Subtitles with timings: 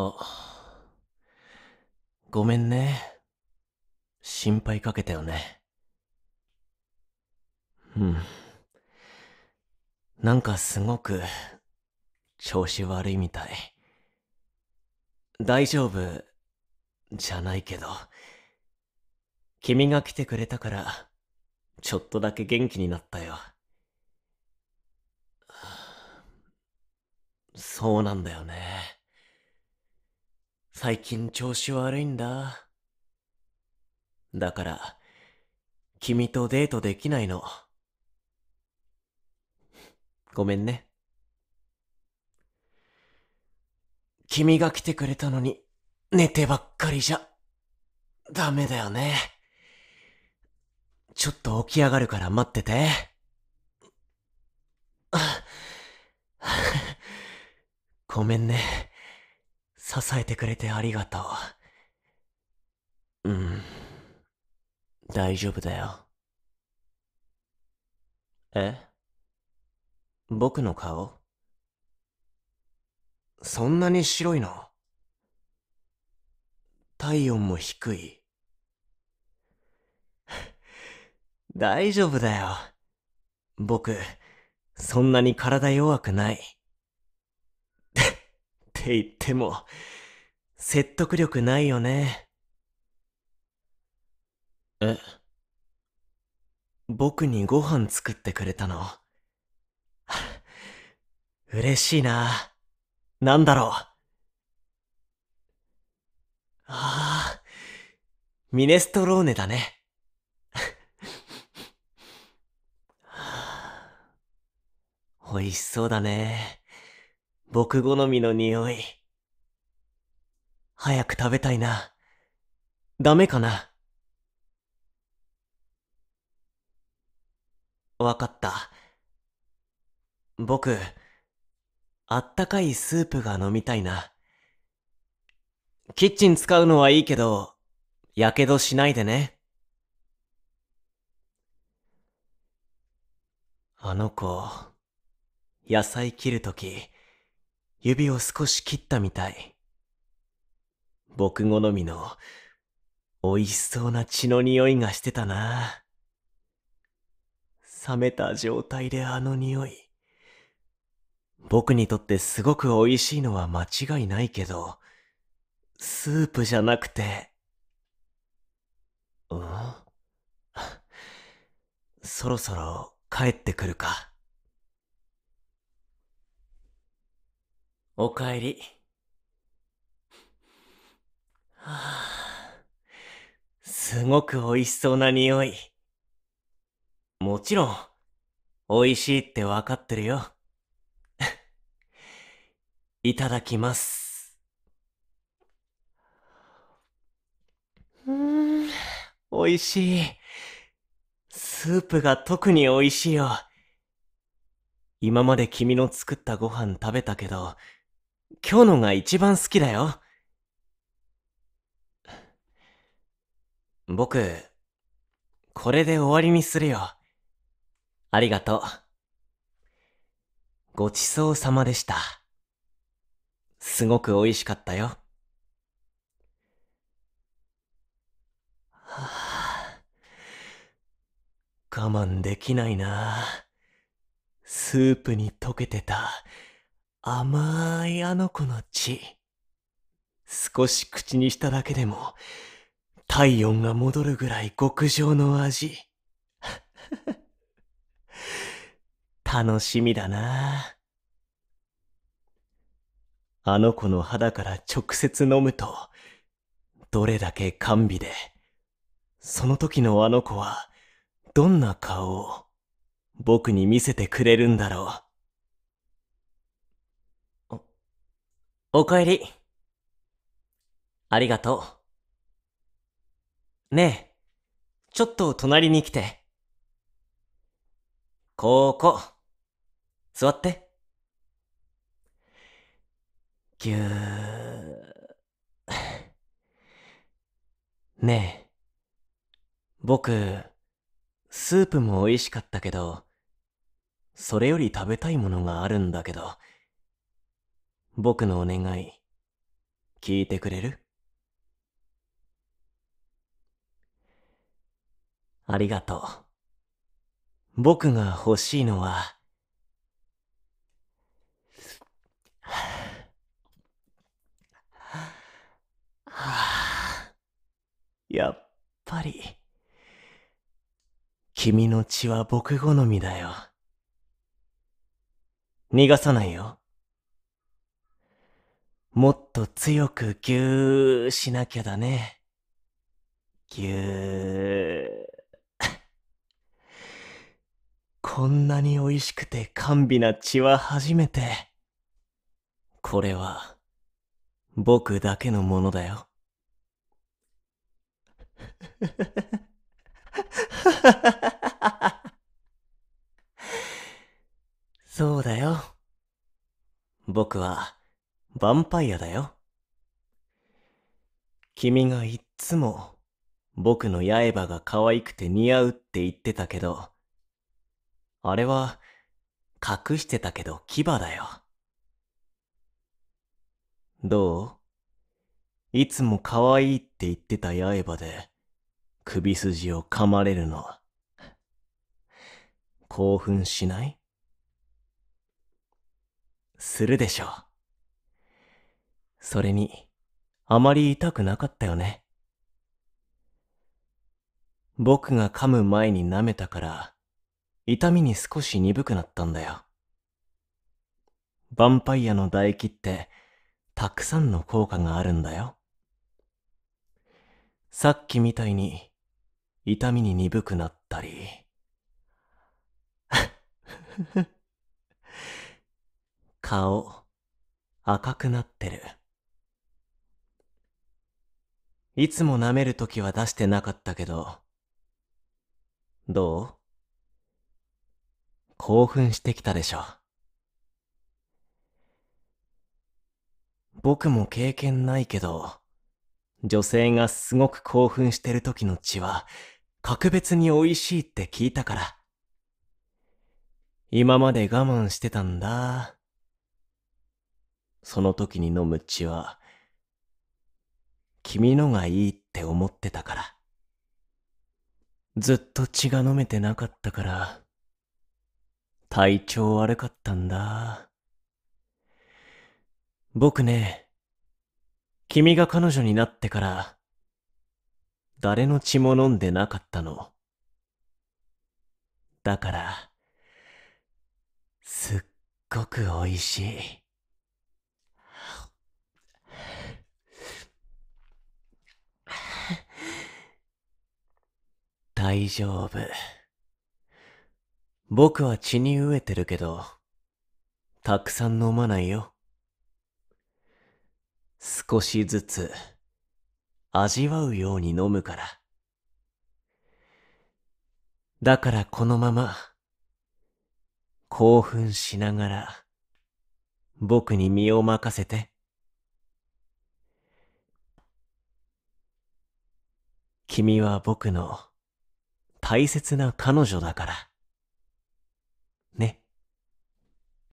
[0.00, 0.14] あ、
[2.30, 3.00] ごめんね。
[4.22, 5.60] 心配かけたよね。
[7.96, 8.16] うん。
[10.22, 11.20] なんかすごく、
[12.38, 13.50] 調子悪いみたい。
[15.40, 16.24] 大丈夫、
[17.10, 17.88] じゃないけど。
[19.58, 21.08] 君が来てくれたから、
[21.82, 23.36] ちょっとだけ元気になったよ。
[27.56, 28.97] そうなんだよね。
[30.80, 32.68] 最近調子悪いんだ。
[34.32, 34.96] だから、
[35.98, 37.42] 君とデートできないの。
[40.34, 40.86] ごめんね。
[44.28, 45.60] 君が来てくれたのに、
[46.12, 47.28] 寝てばっかりじゃ、
[48.30, 49.16] ダメだよね。
[51.16, 52.88] ちょっと起き上がるから待ってて。
[58.06, 58.88] ごめんね。
[59.90, 61.18] 支えてくれてありがと
[63.24, 63.30] う。
[63.30, 63.62] うん。
[65.14, 66.06] 大丈夫だよ。
[68.54, 68.76] え？
[70.28, 71.18] 僕の顔？
[73.40, 74.68] そんなに白いの？
[76.98, 78.22] 体温も低い。
[81.56, 82.58] 大丈夫だよ。
[83.56, 83.96] 僕、
[84.74, 86.57] そんなに体弱くない。
[88.80, 89.64] って言っても、
[90.56, 92.28] 説得力ないよね。
[94.80, 94.96] え？
[96.88, 98.86] 僕にご飯作ってくれたの
[101.52, 102.30] 嬉しいな。
[103.20, 103.68] なんだろう。
[106.66, 107.42] ああ、
[108.52, 109.82] ミネストローネだね。
[115.32, 116.57] 美味しそうだね。
[117.50, 118.76] 僕好みの匂い。
[120.74, 121.94] 早く食べたいな。
[123.00, 123.70] ダメかな
[127.98, 128.70] わかった。
[130.36, 130.76] 僕、
[132.06, 134.12] あったかいスープが飲みたいな。
[135.94, 137.54] キッチン使うのはいいけど、
[138.14, 139.38] やけどしないでね。
[143.78, 144.44] あの子、
[145.66, 146.90] 野菜切るとき、
[147.80, 149.54] 指を少し切ったみたい。
[151.16, 152.16] 僕好みの、
[153.22, 155.82] 美味しそうな血の匂いがしてたな。
[157.88, 159.88] 冷めた状態であの匂い。
[161.48, 164.78] 僕にとってすごく美味しいのは間違いないけど、
[165.78, 167.30] スープじゃなくて、
[169.30, 169.74] うん？
[172.02, 174.10] そろそろ帰ってくるか。
[178.00, 178.62] おかえり。
[181.54, 182.62] はあ、
[183.60, 185.52] すごく美味しそうな匂い。
[187.18, 187.76] もちろん、
[188.68, 190.32] 美味しいってわかってるよ。
[193.02, 194.38] いただきます。
[198.06, 198.70] うーん、
[199.32, 200.02] 美味しい。
[201.30, 203.28] スープが特に美味しいよ。
[205.00, 207.56] 今まで君の作ったご飯食べたけど、
[208.30, 210.00] 今日のが一番好きだよ。
[213.86, 214.36] 僕、
[215.54, 216.94] これで終わりにするよ。
[218.10, 218.62] ありがとう。
[220.74, 221.96] ごちそうさまでした。
[223.58, 224.98] すごく美味しかったよ。
[228.70, 229.80] はあ、
[231.74, 233.24] 我慢できないな。
[234.44, 236.10] スープに溶けてた
[237.10, 239.00] 甘いあの子の血。
[240.26, 242.14] 少し口にしただけでも、
[243.06, 245.78] 体温が戻るぐらい極上の味。
[249.24, 250.76] 楽しみだな。
[253.42, 255.88] あの子の肌から直接飲むと、
[256.90, 258.12] どれだけ甘美で、
[259.18, 260.70] その時のあの子は、
[261.32, 262.46] どんな顔を
[263.14, 265.07] 僕に見せてくれるんだろう。
[268.70, 269.22] おかえり。
[271.08, 271.64] ありがと
[273.70, 273.74] う。
[273.74, 274.14] ねえ、
[274.92, 276.22] ちょっと隣に来て。
[278.36, 279.00] ここ、
[280.12, 280.68] 座って。
[283.58, 284.98] ぎゅー。
[288.02, 288.50] ねえ、
[289.80, 290.44] 僕、
[291.30, 293.06] スープも美味しかったけど、
[294.14, 296.36] それより食べたいものがあるんだけど。
[298.00, 298.92] 僕のお願い、
[300.00, 300.78] 聞いてくれる？
[305.46, 305.96] ありがと
[307.56, 307.60] う。
[307.60, 309.16] 僕が欲しいのは、
[318.08, 318.48] やっ
[318.84, 319.20] ぱり、
[321.34, 323.34] 君の血は僕好みだよ。
[325.72, 326.57] 逃がさないよ。
[328.98, 332.20] もっと強くぎゅーしなきゃだね。
[333.48, 334.88] ぎゅー。
[338.02, 341.52] こんなに美味しくて甘美な血は初めて。
[342.82, 343.56] これは、
[344.56, 346.08] 僕だけのものだよ。
[354.88, 355.62] そうだよ。
[357.06, 357.77] 僕は、
[358.36, 359.32] ヴァンパイアだよ。
[361.54, 362.94] 君がいっつも、
[363.56, 366.90] 僕の刃が可愛くて似合うって言ってたけど、
[368.22, 368.78] あれは、
[369.60, 371.24] 隠してたけど牙だよ。
[374.04, 374.56] どう？
[375.72, 378.30] いつも可愛いって言ってた刃で、
[379.02, 380.64] 首筋を噛まれるの。
[382.86, 383.98] 興奮しない？
[386.56, 387.47] するでしょう。
[389.30, 389.86] それに、
[390.46, 392.02] あまり痛くなかったよね。
[394.78, 396.94] 僕が噛む前に舐めたから、
[397.66, 399.66] 痛みに少し鈍くなったんだよ。
[401.54, 403.10] ヴァンパイアの唾液って、
[403.74, 405.58] たくさんの効果があるんだよ。
[407.70, 408.90] さっきみたいに、
[409.66, 411.28] 痛みに鈍くなったり。
[416.40, 417.04] 顔、
[417.82, 418.97] 赤くなってる。
[422.00, 424.38] いつも舐めるときは出してなかったけど、
[426.08, 426.54] どう？
[428.56, 429.80] 興奮してきたでしょ。
[433.82, 435.54] 僕も経験ないけど、
[436.44, 439.26] 女性がすごく興奮してる時の血は、
[439.82, 441.96] 格別に美味しいって聞いたから。
[443.90, 445.96] 今まで我慢してたんだ。
[447.82, 449.37] その時に飲む血は、
[451.22, 453.34] 君のがいいって思ってたから。
[455.16, 457.40] ずっと血が飲めてなかったから、
[458.88, 460.88] 体調悪かったんだ。
[463.14, 463.88] 僕ね、
[465.08, 466.76] 君が彼女になってから、
[468.20, 470.12] 誰の血も飲んでなかったの。
[472.22, 472.90] だから、
[474.62, 475.00] すっ
[475.50, 476.87] ごく美味しい。
[485.00, 485.78] 大丈夫。
[487.88, 489.64] 僕は血に飢えてるけど、
[490.82, 492.12] たくさん飲まないよ。
[494.40, 495.52] 少しずつ、
[496.72, 498.40] 味わうように飲むから。
[501.22, 502.34] だからこのまま、
[504.08, 505.64] 興奮しながら、
[506.80, 508.32] 僕に身を任せて。
[513.28, 514.47] 君は僕の
[515.40, 517.08] 大切な彼女だから。
[518.76, 519.00] ね。